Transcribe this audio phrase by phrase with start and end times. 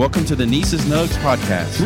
[0.00, 1.78] Welcome to the Nieces Nugs podcast.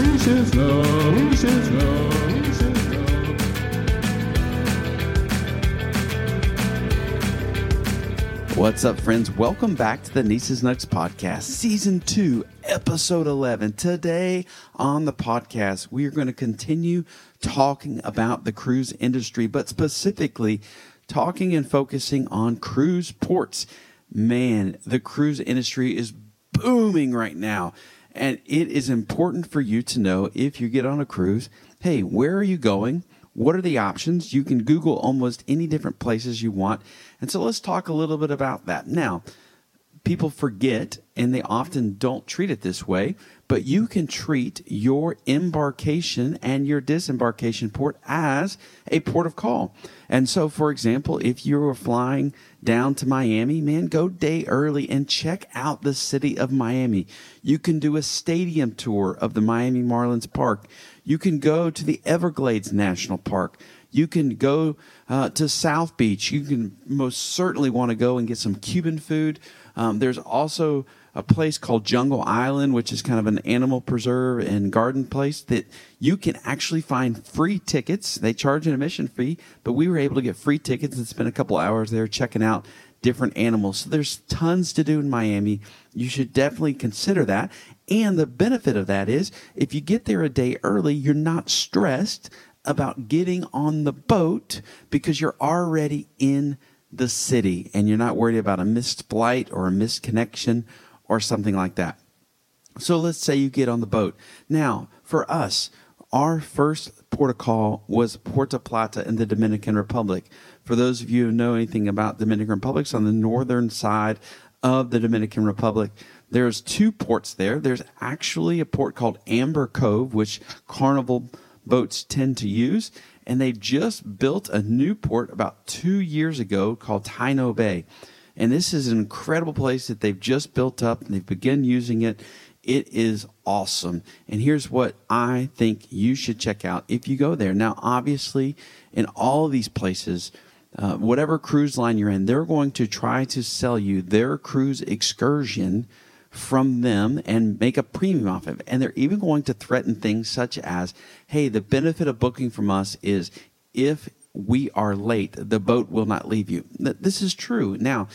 [8.57, 9.33] What's up, friends?
[9.33, 13.73] Welcome back to the Nieces Nugs podcast, season two, episode 11.
[13.73, 14.47] Today
[14.77, 17.03] on the podcast, we are going to continue
[17.41, 20.61] talking about the cruise industry, but specifically
[21.09, 23.67] talking and focusing on cruise ports.
[24.09, 26.15] Man, the cruise industry is
[26.53, 27.73] booming right now.
[28.15, 31.51] And it is important for you to know if you get on a cruise,
[31.81, 33.03] hey, where are you going?
[33.33, 34.33] What are the options?
[34.33, 36.81] You can Google almost any different places you want.
[37.21, 38.87] And so let's talk a little bit about that.
[38.87, 39.25] Now,
[40.05, 43.17] people forget and they often don't treat it this way,
[43.49, 48.57] but you can treat your embarkation and your disembarkation port as
[48.91, 49.75] a port of call.
[50.09, 54.89] And so, for example, if you were flying down to Miami, man, go day early
[54.89, 57.07] and check out the city of Miami.
[57.43, 60.67] You can do a stadium tour of the Miami Marlins Park.
[61.05, 63.61] You can go to the Everglades National Park.
[63.91, 64.77] You can go
[65.09, 66.33] uh, to South Beach.
[66.33, 69.39] You can most certainly want to go and get some Cuban food.
[69.77, 74.47] Um, there's also a place called Jungle Island, which is kind of an animal preserve
[74.47, 75.67] and garden place that
[76.01, 78.17] you can actually find free tickets.
[78.17, 81.29] They charge an admission fee, but we were able to get free tickets and spend
[81.29, 82.67] a couple hours there checking out
[83.01, 83.81] different animals.
[83.81, 85.61] So there's tons to do in Miami.
[85.93, 87.53] You should definitely consider that.
[87.89, 91.51] And the benefit of that is if you get there a day early, you're not
[91.51, 92.31] stressed
[92.65, 96.57] about getting on the boat because you're already in
[96.91, 100.65] the city and you're not worried about a missed flight or a missed connection
[101.09, 101.99] or something like that.
[102.79, 104.17] So let's say you get on the boat.
[104.49, 105.71] Now, for us,
[106.13, 110.25] our first port of call was Puerto Plata in the Dominican Republic.
[110.63, 114.19] For those of you who know anything about Dominican Republic, it's on the northern side
[114.63, 115.91] of the Dominican Republic.
[116.31, 117.59] There's two ports there.
[117.61, 121.31] There's actually a port called Amber Cove, which Carnival
[121.67, 122.91] boats tend to use.
[123.27, 127.87] And they just built a new port about two years ago called Taino Bay.
[128.37, 132.03] And this is an incredible place that they've just built up and they've begun using
[132.03, 132.21] it.
[132.63, 134.03] It is awesome.
[134.29, 137.55] And here's what I think you should check out if you go there.
[137.55, 138.57] Now, obviously,
[138.93, 140.33] in all of these places,
[140.77, 144.81] uh, whatever cruise line you're in, they're going to try to sell you their cruise
[144.81, 145.87] excursion
[146.31, 148.67] from them and make a premium off of it.
[148.67, 150.93] And they're even going to threaten things such as,
[151.29, 153.31] hey, the benefit of booking from us is
[153.73, 156.65] if we are late, the boat will not leave you.
[156.79, 157.77] This is true.
[157.79, 158.09] Now,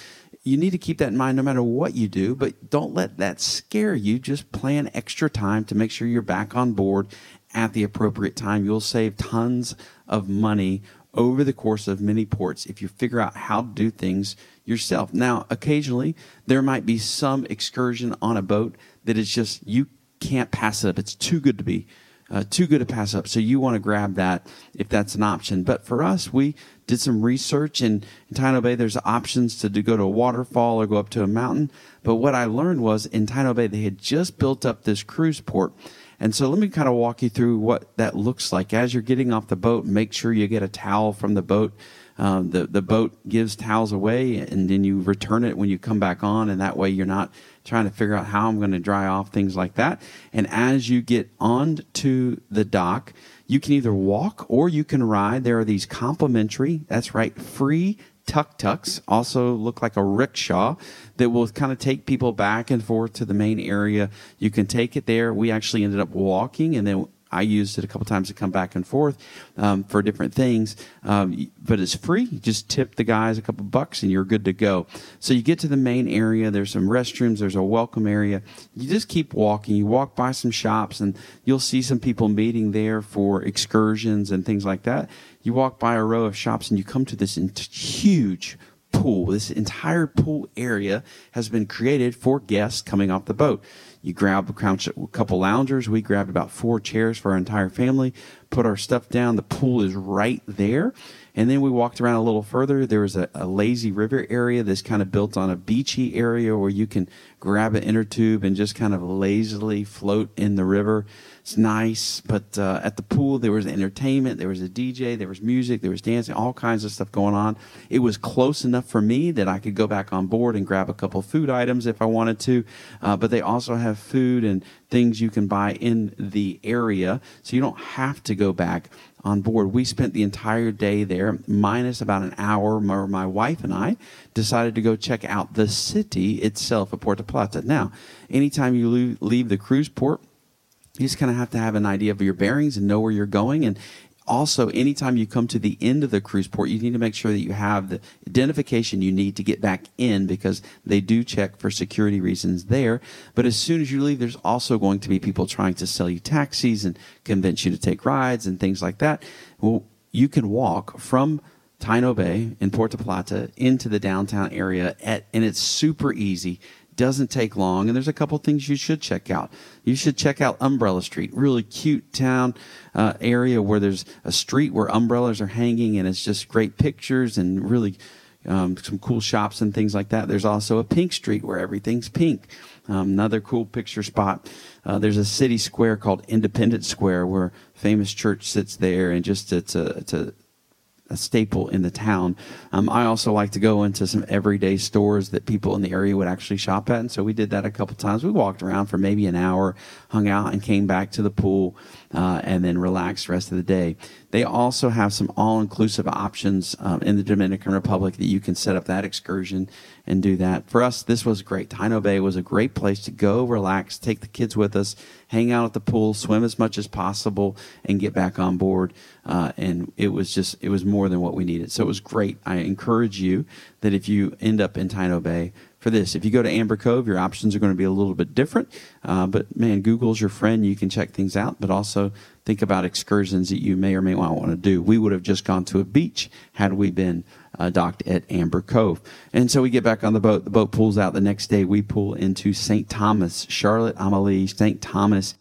[0.44, 3.18] you need to keep that in mind no matter what you do, but don't let
[3.18, 4.20] that scare you.
[4.20, 7.08] Just plan extra time to make sure you're back on board
[7.54, 8.66] at the appropriate time.
[8.66, 9.76] You'll save tons
[10.08, 10.82] of money
[11.14, 15.14] over the course of many ports if you figure out how to do things yourself.
[15.14, 16.16] Now, occasionally
[16.46, 18.76] there might be some excursion on a boat
[19.06, 19.88] that is just you
[20.20, 21.00] can't pass it up.
[21.00, 21.88] It's too good to be
[22.32, 23.28] uh, too good to pass up.
[23.28, 25.64] So you want to grab that if that's an option.
[25.64, 26.56] But for us, we
[26.88, 30.88] did some research and in Taino Bay, there's options to, go to a waterfall or
[30.88, 31.72] go up to a mountain.
[32.04, 35.42] But what I learned was in Taino Bay, they had just built up this cruise
[35.42, 35.74] port.
[36.20, 38.74] And so let me kind of walk you through what that looks like.
[38.74, 41.74] As you're getting off the boat, make sure you get a towel from the boat.
[42.18, 46.00] Um, the, the boat gives towels away and then you return it when you come
[46.00, 46.50] back on.
[46.50, 47.32] And that way you're not
[47.70, 50.02] trying to figure out how I'm going to dry off, things like that.
[50.34, 53.14] And as you get onto the dock,
[53.48, 55.44] you can either walk or you can ride.
[55.44, 60.76] There are these complimentary, that's right, free tuk tuks, also look like a rickshaw
[61.18, 64.10] that will kind of take people back and forth to the main area.
[64.38, 65.34] You can take it there.
[65.34, 68.52] We actually ended up walking and then I used it a couple times to come
[68.52, 69.18] back and forth
[69.58, 70.76] um, for different things.
[71.04, 72.24] Um, but it's free.
[72.24, 74.88] You just tip the guys a couple bucks and you're good to go.
[75.20, 76.50] So you get to the main area.
[76.50, 77.40] There's some restrooms.
[77.40, 78.42] There's a welcome area.
[78.76, 79.76] You just keep walking.
[79.76, 84.46] You walk by some shops and you'll see some people meeting there for excursions and
[84.46, 85.10] things like that.
[85.44, 88.58] You walk by a row of shops and you come to this huge
[88.92, 89.28] pool.
[89.28, 93.64] This entire pool area has been created for guests coming off the boat.
[94.02, 95.90] You grab a couple loungers.
[95.90, 98.14] We grabbed about four chairs for our entire family,
[98.50, 99.36] put our stuff down.
[99.36, 100.94] The pool is right there.
[101.36, 102.86] And then we walked around a little further.
[102.86, 106.58] There was a, a lazy river area that's kind of built on a beachy area
[106.58, 107.10] where you can
[107.40, 111.06] grab an inner tube and just kind of lazily float in the river.
[111.42, 112.22] It's nice.
[112.22, 115.82] But uh, at the pool, there was entertainment, there was a DJ, there was music,
[115.82, 117.58] there was dancing, all kinds of stuff going on.
[117.90, 120.90] It was close enough for me that I could go back on board and grab
[120.90, 122.64] a couple food items if I wanted to.
[123.02, 127.22] Uh, but they also have have food and things you can buy in the area,
[127.44, 128.90] so you don't have to go back
[129.24, 129.74] on board.
[129.74, 132.80] We spent the entire day there, minus about an hour.
[132.80, 133.98] My, my wife and I
[134.34, 137.62] decided to go check out the city itself of Puerto Plata.
[137.62, 137.92] Now,
[138.30, 140.22] anytime you leave, the cruise port,
[140.98, 143.12] you just kind of have to have an idea of your bearings and know where
[143.12, 143.66] you're going.
[143.66, 143.78] And
[144.30, 147.16] also, anytime you come to the end of the cruise port, you need to make
[147.16, 151.24] sure that you have the identification you need to get back in because they do
[151.24, 153.02] check for security reasons there.
[153.34, 156.10] But as soon as you leave, there's also going to be people trying to sell
[156.10, 159.24] you taxis and convince you to take rides and things like that.
[159.60, 161.42] Well, you can walk from
[161.80, 166.60] Taino Bay in Puerto Plata into the downtown area at, and it's super easy
[167.00, 169.50] doesn't take long, and there's a couple things you should check out.
[169.86, 172.56] You should check out Umbrella Street, really cute town
[172.94, 177.38] uh, area where there's a street where umbrellas are hanging, and it's just great pictures
[177.38, 177.98] and really
[178.46, 180.28] um, some cool shops and things like that.
[180.28, 182.48] There's also a Pink Street where everything's pink.
[182.90, 184.52] Um, another cool picture spot.
[184.86, 189.54] Uh, there's a city square called Independence Square where famous church sits there, and just
[189.54, 190.34] it's a it's a
[191.10, 192.36] a staple in the town.
[192.72, 196.16] Um, I also like to go into some everyday stores that people in the area
[196.16, 198.24] would actually shop at, and so we did that a couple times.
[198.24, 199.76] We walked around for maybe an hour,
[200.10, 201.76] hung out, and came back to the pool,
[202.14, 203.96] uh, and then relax the rest of the day.
[204.32, 208.76] They also have some all-inclusive options um, in the Dominican Republic that you can set
[208.76, 209.70] up that excursion
[210.06, 210.70] and do that.
[210.70, 211.70] For us, this was great.
[211.70, 214.96] Taino Bay was a great place to go, relax, take the kids with us,
[215.28, 218.94] hang out at the pool, swim as much as possible, and get back on board.
[219.26, 221.72] Uh, and it was just, it was more than what we needed.
[221.72, 222.38] So it was great.
[222.46, 223.46] I encourage you
[223.82, 226.14] that if you end up in Taino Bay, for this.
[226.14, 228.36] If you go to Amber Cove, your options are going to be a little bit
[228.36, 228.70] different.
[229.04, 230.66] Uh, but man, Google's your friend.
[230.66, 232.12] You can check things out, but also
[232.46, 234.82] think about excursions that you may or may not want to do.
[234.82, 237.24] We would have just gone to a beach had we been
[237.58, 239.02] uh, docked at Amber Cove.
[239.34, 240.44] And so we get back on the boat.
[240.44, 241.64] The boat pulls out the next day.
[241.64, 242.90] We pull into St.
[242.90, 244.82] Thomas, Charlotte Amalie, St.
[244.82, 245.36] Thomas.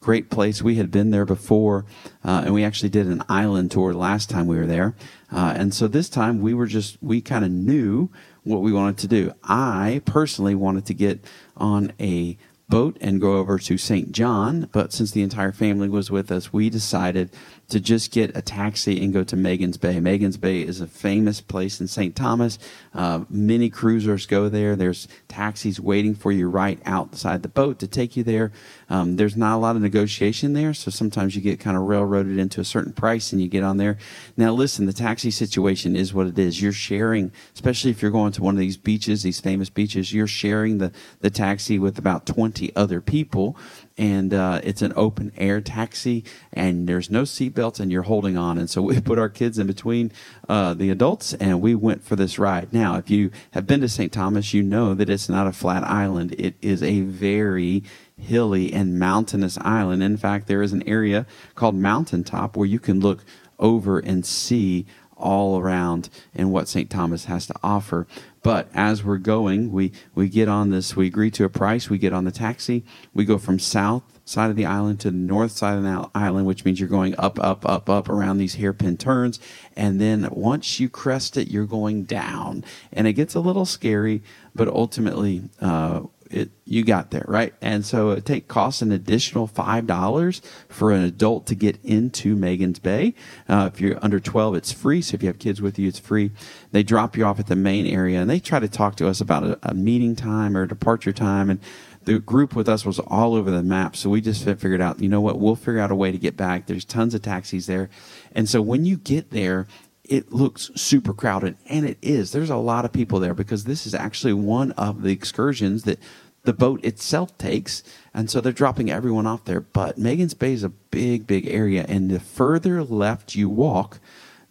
[0.00, 0.60] Great place.
[0.60, 1.86] We had been there before,
[2.22, 4.94] uh, and we actually did an island tour last time we were there.
[5.32, 8.10] Uh, and so this time we were just, we kind of knew
[8.44, 9.32] what we wanted to do.
[9.42, 11.24] I personally wanted to get
[11.56, 12.36] on a
[12.68, 14.12] boat and go over to St.
[14.12, 17.30] John, but since the entire family was with us, we decided
[17.74, 19.96] to just get a taxi and go to Magens Bay.
[19.96, 22.14] Magens Bay is a famous place in St.
[22.14, 22.56] Thomas.
[22.94, 24.76] Uh, many cruisers go there.
[24.76, 28.52] There's taxis waiting for you right outside the boat to take you there.
[28.88, 32.38] Um, there's not a lot of negotiation there, so sometimes you get kind of railroaded
[32.38, 33.98] into a certain price and you get on there.
[34.36, 36.62] Now, listen, the taxi situation is what it is.
[36.62, 40.28] You're sharing, especially if you're going to one of these beaches, these famous beaches, you're
[40.28, 40.92] sharing the,
[41.22, 43.56] the taxi with about 20 other people
[43.96, 48.58] and uh, it's an open air taxi, and there's no seatbelts, and you're holding on.
[48.58, 50.12] And so we put our kids in between
[50.48, 52.72] uh, the adults, and we went for this ride.
[52.72, 54.12] Now, if you have been to St.
[54.12, 56.34] Thomas, you know that it's not a flat island.
[56.38, 57.84] It is a very
[58.16, 60.02] hilly and mountainous island.
[60.02, 63.24] In fact, there is an area called Mountaintop where you can look
[63.58, 66.90] over and see all around and what St.
[66.90, 68.06] Thomas has to offer.
[68.42, 71.98] But as we're going, we, we get on this, we agree to a price, we
[71.98, 72.84] get on the taxi,
[73.14, 76.46] we go from south side of the island to the north side of the island,
[76.46, 79.38] which means you're going up, up, up, up around these hairpin turns.
[79.76, 82.64] And then once you crest it, you're going down.
[82.92, 84.22] And it gets a little scary,
[84.54, 86.02] but ultimately, uh,
[86.34, 87.54] it, you got there, right?
[87.60, 92.36] And so it take costs an additional five dollars for an adult to get into
[92.36, 93.14] Magens Bay.
[93.48, 95.00] Uh, if you're under twelve, it's free.
[95.00, 96.32] So if you have kids with you, it's free.
[96.72, 99.20] They drop you off at the main area, and they try to talk to us
[99.20, 101.60] about a, a meeting time or departure time, and
[102.04, 103.96] the group with us was all over the map.
[103.96, 106.36] So we just figured out, you know what, we'll figure out a way to get
[106.36, 106.66] back.
[106.66, 107.88] There's tons of taxis there.
[108.32, 109.66] And so when you get there,
[110.04, 113.86] it looks super crowded and it is there's a lot of people there because this
[113.86, 115.98] is actually one of the excursions that
[116.44, 117.82] the boat itself takes.
[118.12, 119.60] And so they're dropping everyone off there.
[119.60, 121.84] But Magens Bay is a big, big area.
[121.88, 123.98] And the further left you walk,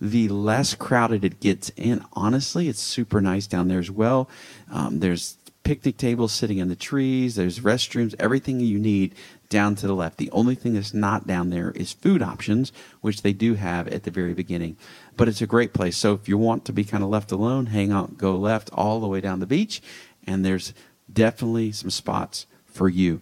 [0.01, 1.71] the less crowded it gets.
[1.77, 4.29] And honestly, it's super nice down there as well.
[4.71, 9.15] Um, there's picnic tables sitting in the trees, there's restrooms, everything you need
[9.49, 10.17] down to the left.
[10.17, 12.71] The only thing that's not down there is food options,
[13.01, 14.77] which they do have at the very beginning.
[15.15, 15.95] But it's a great place.
[15.95, 18.99] So if you want to be kind of left alone, hang out, go left all
[18.99, 19.81] the way down the beach,
[20.25, 20.73] and there's
[21.13, 23.21] definitely some spots for you.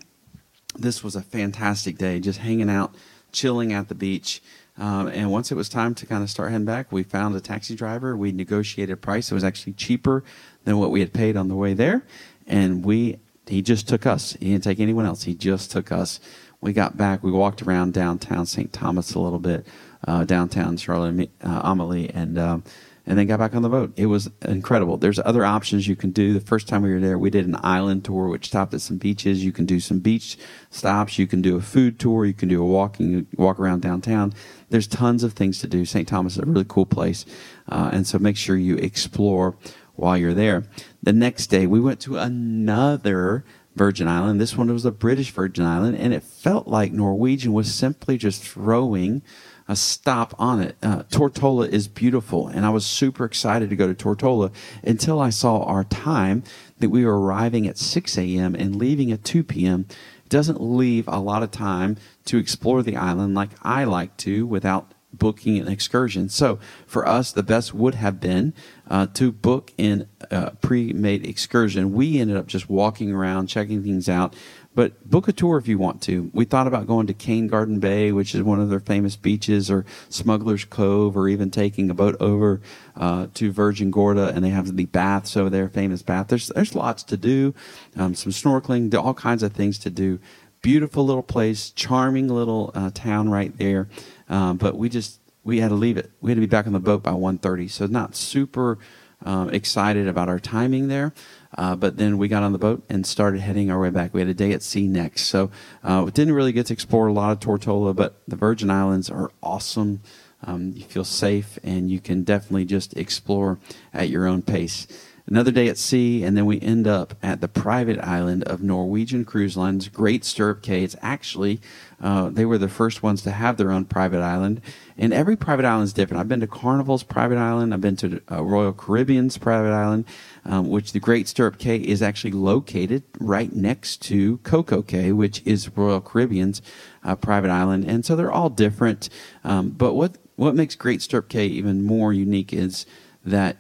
[0.76, 2.96] This was a fantastic day, just hanging out,
[3.32, 4.42] chilling at the beach.
[4.78, 7.42] Um, and once it was time to kind of start heading back, we found a
[7.42, 8.16] taxi driver.
[8.16, 9.32] We negotiated a price.
[9.32, 10.24] It was actually cheaper
[10.64, 12.04] than what we had paid on the way there.
[12.48, 14.34] And we, he just took us.
[14.40, 15.24] He didn't take anyone else.
[15.24, 16.20] He just took us.
[16.62, 17.22] We got back.
[17.24, 18.72] We walked around downtown St.
[18.72, 19.68] Thomas a little bit,
[20.08, 22.64] uh, downtown Charlotte uh, Amalie, and um,
[23.06, 23.94] and then got back on the boat.
[23.96, 24.98] It was incredible.
[24.98, 26.34] There's other options you can do.
[26.34, 28.98] The first time we were there, we did an island tour, which stopped at some
[28.98, 29.44] beaches.
[29.44, 30.38] You can do some beach
[30.70, 31.18] stops.
[31.18, 32.26] You can do a food tour.
[32.26, 34.34] You can do a walking walk around downtown.
[34.70, 35.84] There's tons of things to do.
[35.84, 36.08] St.
[36.08, 37.26] Thomas is a really cool place,
[37.68, 39.58] uh, and so make sure you explore
[39.96, 40.64] while you're there.
[41.04, 43.44] The next day, we went to another
[43.76, 44.40] Virgin Island.
[44.40, 48.44] This one was a British Virgin Island, and it felt like Norwegian was simply just
[48.44, 49.22] throwing
[49.72, 50.76] a stop on it.
[50.84, 54.52] Uh, Tortola is beautiful, and I was super excited to go to Tortola
[54.84, 56.44] until I saw our time
[56.80, 58.54] that we were arriving at 6 a.m.
[58.54, 59.88] and leaving at 2 p.m.
[60.28, 64.94] Doesn't leave a lot of time to explore the island like I like to without
[65.14, 66.30] booking an excursion.
[66.30, 68.54] So for us, the best would have been
[68.90, 71.94] uh, to book in a pre-made excursion.
[71.94, 74.36] We ended up just walking around, checking things out.
[74.74, 76.32] But book a tour if you want to.
[76.34, 79.70] We thought about going to Cane Garden Bay, which is one of their famous beaches,
[79.70, 82.62] or Smuggler's Cove, or even taking a boat over
[82.96, 86.28] uh, to Virgin Gorda, and they have the baths over there, famous bath.
[86.30, 87.54] There's there's lots to do,
[87.98, 90.20] um, some snorkeling, all kinds of things to do.
[90.62, 93.90] Beautiful little place, charming little uh, town right there.
[94.30, 96.12] Um, but we just we had to leave it.
[96.22, 98.78] We had to be back on the boat by 1.30, so not super
[99.24, 101.14] um, excited about our timing there.
[101.58, 104.14] Uh, but then we got on the boat and started heading our way back.
[104.14, 105.52] We had a day at sea next, so
[105.84, 107.94] uh, we didn't really get to explore a lot of Tortola.
[107.96, 110.02] But the Virgin Islands are awesome.
[110.44, 113.60] Um, you feel safe, and you can definitely just explore
[113.94, 114.88] at your own pace
[115.32, 119.24] another day at sea, and then we end up at the private island of Norwegian
[119.24, 120.84] Cruise Line's Great Stirrup Cay.
[120.84, 121.62] It's actually,
[122.02, 124.60] uh, they were the first ones to have their own private island,
[124.98, 126.20] and every private island is different.
[126.20, 130.04] I've been to Carnival's private island, I've been to uh, Royal Caribbean's private island,
[130.44, 135.42] um, which the Great Stirrup Cay is actually located right next to Coco Cay, which
[135.46, 136.62] is Royal Caribbean's
[137.06, 139.08] uh, private island, and so they're all different.
[139.46, 142.86] Um, but what what makes Great Stirrup Cay even more unique is
[143.24, 143.56] that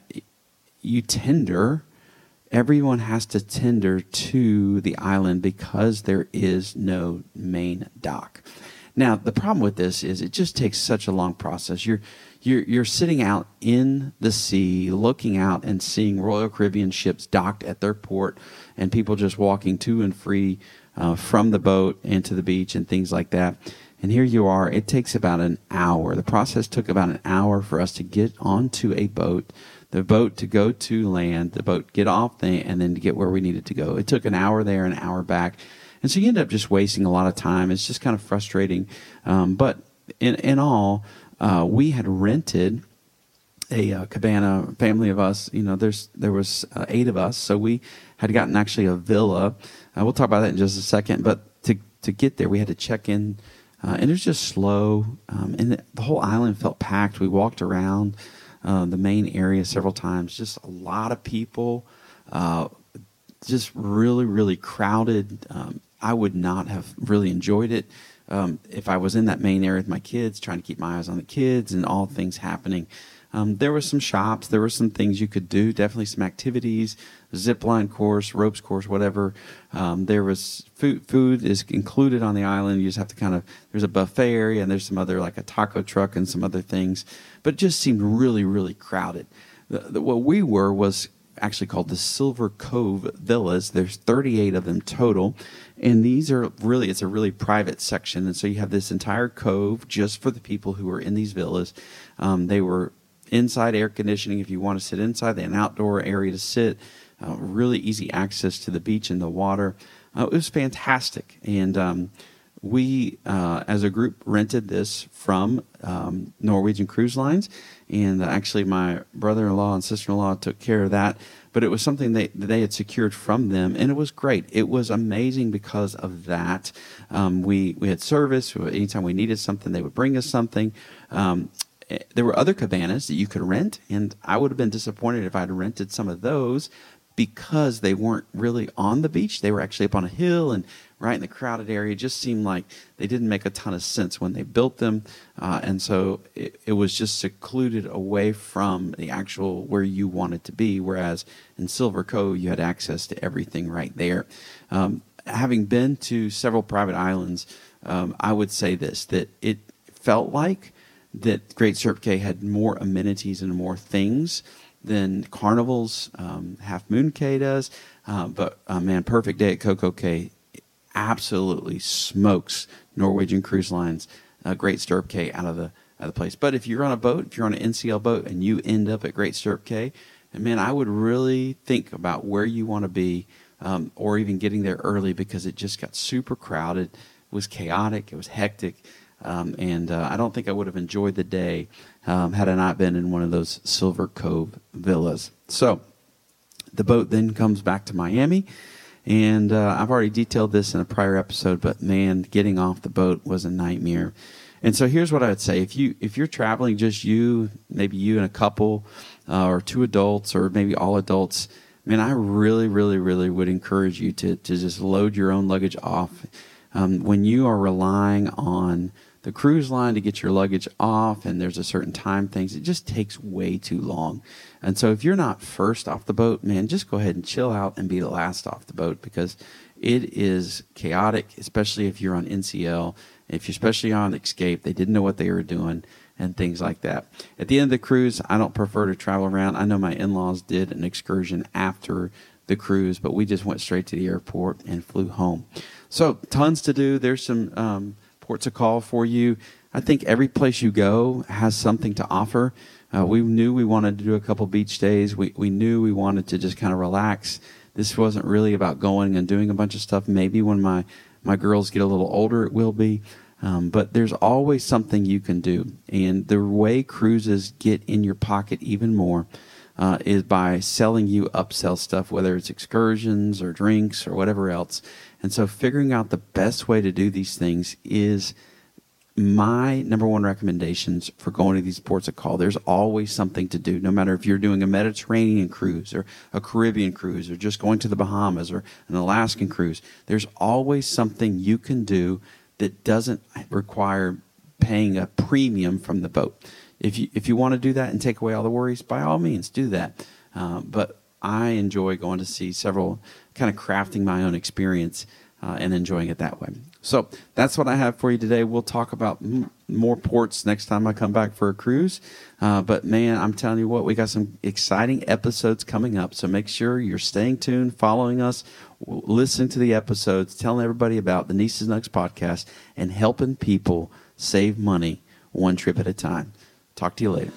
[0.82, 1.84] you tender
[2.52, 8.44] everyone has to tender to the island because there is no main dock.
[8.94, 11.86] Now, the problem with this is it just takes such a long process.
[11.86, 12.02] You're
[12.42, 17.64] you're you're sitting out in the sea, looking out and seeing Royal Caribbean ships docked
[17.64, 18.38] at their port,
[18.76, 20.60] and people just walking to and free
[20.98, 23.56] uh, from the boat into the beach and things like that.
[24.02, 24.70] And here you are.
[24.70, 26.16] It takes about an hour.
[26.16, 29.54] The process took about an hour for us to get onto a boat
[29.92, 33.16] the boat to go to land, the boat get off the, and then to get
[33.16, 33.98] where we needed to go.
[33.98, 35.58] It took an hour there, an hour back,
[36.02, 37.72] and so you end up just wasting a lot of time.
[37.72, 38.88] It's just kind of frustrating.
[39.26, 39.80] Um, but
[40.20, 41.06] in in all,
[41.40, 42.84] uh, we had rented
[43.70, 47.38] a uh, cabana family of us you know there's there was uh, eight of us.
[47.38, 47.82] So we
[48.18, 49.56] had gotten actually a villa.
[49.96, 51.24] Uh, we'll talk about that in just a second.
[51.24, 53.38] But to to get there we had to check in
[53.84, 55.18] uh, and it was just slow.
[55.30, 57.20] Um, and the, the, whole island felt packed.
[57.20, 58.16] We walked around
[58.64, 60.36] uh, the main area several times.
[60.36, 61.86] Just a lot of people,
[62.32, 62.68] uh,
[63.46, 65.46] just really, really crowded.
[65.50, 67.86] Um, I would not have really enjoyed it
[68.30, 70.98] um, if I was in that main area with my kids, trying to keep my
[70.98, 72.88] eyes on the kids and all things happening.
[73.34, 76.98] Um, there were some shops, there were some things you could do, definitely some activities,
[77.36, 79.34] zip line course, ropes course, whatever.
[79.74, 81.08] Um, there was food.
[81.08, 82.82] Food is included on the island.
[82.82, 85.38] You just have to kind of there's a buffet area and there's some other like
[85.38, 87.06] a taco truck and some other things,
[87.44, 89.28] but it just seemed really really crowded.
[89.70, 91.08] The, the, what we were was
[91.42, 93.72] actually called the Silver Cove Villas.
[93.72, 95.36] There's 38 of them total,
[95.82, 99.30] and these are really it's a really private section, and so you have this entire
[99.30, 101.74] cove just for the people who are in these villas.
[102.20, 102.92] Um, they were
[103.32, 106.78] inside air conditioning if you want to sit inside, an outdoor area to sit,
[107.26, 109.76] uh, really easy access to the beach and the water.
[110.16, 111.40] Uh, it was fantastic.
[111.44, 112.12] And um,
[112.62, 117.50] we, uh, as a group, rented this from um, Norwegian Cruise Lines.
[117.90, 121.18] And actually, my brother in law and sister in law took care of that.
[121.54, 124.46] But it was something that they had secured from them, and it was great.
[124.54, 126.72] It was amazing because of that.
[127.10, 128.56] Um, we, we had service.
[128.56, 130.72] Anytime we needed something, they would bring us something.
[132.14, 135.36] There were other cabanas that you could rent, and I would have been disappointed if
[135.36, 136.70] I'd rented some of those
[137.16, 139.42] because they weren't really on the beach.
[139.42, 140.66] They were actually up on a hill and
[140.98, 141.94] right in the crowded area.
[141.94, 142.66] It just seemed like
[142.98, 145.04] they didn't make a ton of sense when they built them,
[145.38, 150.44] uh, and so it, it, was just secluded away from the actual where you wanted
[150.46, 150.80] to be.
[150.80, 151.26] Whereas
[151.58, 154.26] in Silver Cove, you had access to everything right there.
[154.70, 157.46] Um, having been to several private islands,
[157.86, 159.60] um, I would say this that it
[159.94, 160.74] felt like
[161.14, 164.44] that Great Cay had more amenities and more things
[164.84, 167.70] than Carnival's um, Half Moon Cay does.
[168.08, 170.32] Uh, but uh, man, Perfect Day at Coco Cay
[170.96, 174.08] absolutely smokes Norwegian Cruise Lines
[174.44, 176.36] uh, Great Stirrup Cay out of the at the place.
[176.36, 178.90] But if you're on a boat, if you're on an NCL boat and you end
[178.90, 179.94] up at Great Stirrup Cay,
[180.34, 183.28] and man, I would really think about where you want to be,
[183.60, 186.94] um, or even getting there early because it just got super crowded.
[186.94, 188.12] It was chaotic.
[188.12, 188.84] It was hectic.
[189.24, 191.68] Um, and uh, I don't think I would have enjoyed the day
[192.08, 195.32] um, had I not been in one of those Silver Cove villas.
[195.48, 195.82] So
[196.74, 198.46] the boat then comes back to Miami.
[199.06, 202.90] And uh, I've already detailed this in a prior episode, but man, getting off the
[202.90, 204.14] boat was a nightmare.
[204.64, 207.98] And so here's what I would say: if you if you're traveling, just you, maybe
[207.98, 208.86] you and a couple,
[209.28, 211.48] uh, or two adults, or maybe all adults,
[211.84, 215.76] man, I really, really, really would encourage you to to just load your own luggage
[215.82, 216.28] off.
[216.74, 218.92] Um, when you are relying on
[219.24, 222.62] the cruise line to get your luggage off and there's a certain time things it
[222.62, 224.22] just takes way too long.
[224.62, 227.52] And so if you're not first off the boat man just go ahead and chill
[227.52, 229.38] out and be the last off the boat because
[229.80, 232.96] it is chaotic especially if you're on ncl
[233.28, 235.84] if you're especially on escape they didn't know what they were doing
[236.20, 237.08] and things like that.
[237.40, 239.56] At the end of the cruise i don't prefer to travel around.
[239.56, 242.12] I know my in-laws did an excursion after
[242.48, 245.46] the cruise but we just went straight to the airport and flew home.
[245.90, 246.98] So tons to do.
[246.98, 247.98] There's some um,
[248.32, 249.36] ports of call for you.
[249.74, 252.54] I think every place you go has something to offer.
[252.96, 255.18] Uh, we knew we wanted to do a couple beach days.
[255.18, 257.42] We, we knew we wanted to just kind of relax.
[257.74, 260.08] This wasn't really about going and doing a bunch of stuff.
[260.08, 260.86] Maybe when my,
[261.24, 263.02] my girls get a little older, it will be.
[263.42, 265.66] Um, but there's always something you can do.
[265.90, 269.28] And the way cruises get in your pocket even more
[269.78, 274.82] uh, is by selling you upsell stuff, whether it's excursions or drinks or whatever else.
[275.22, 278.34] And so figuring out the best way to do these things is
[279.16, 282.38] my number one recommendations for going to these ports of call.
[282.38, 286.40] There's always something to do, no matter if you're doing a Mediterranean cruise or a
[286.40, 289.82] Caribbean cruise or just going to the Bahamas or an Alaskan cruise.
[290.06, 292.22] There's always something you can do
[292.60, 294.18] that doesn't require
[294.60, 296.42] paying a premium from the boat.
[296.82, 299.02] If you if you want to do that and take away all the worries, by
[299.02, 300.06] all means do that.
[300.36, 303.00] Uh, but I enjoy going to see several
[303.36, 305.06] kind of crafting my own experience
[305.44, 306.50] uh, and enjoying it that way.
[306.82, 308.44] So that's what I have for you today.
[308.44, 312.02] We'll talk about m- more ports next time I come back for a cruise.
[312.40, 316.14] Uh, but man, I'm telling you what, we got some exciting episodes coming up.
[316.14, 318.44] So make sure you're staying tuned, following us,
[318.86, 324.58] listening to the episodes, telling everybody about the Nices Nugs podcast, and helping people save
[324.58, 326.34] money one trip at a time.
[326.76, 327.32] Talk to you later.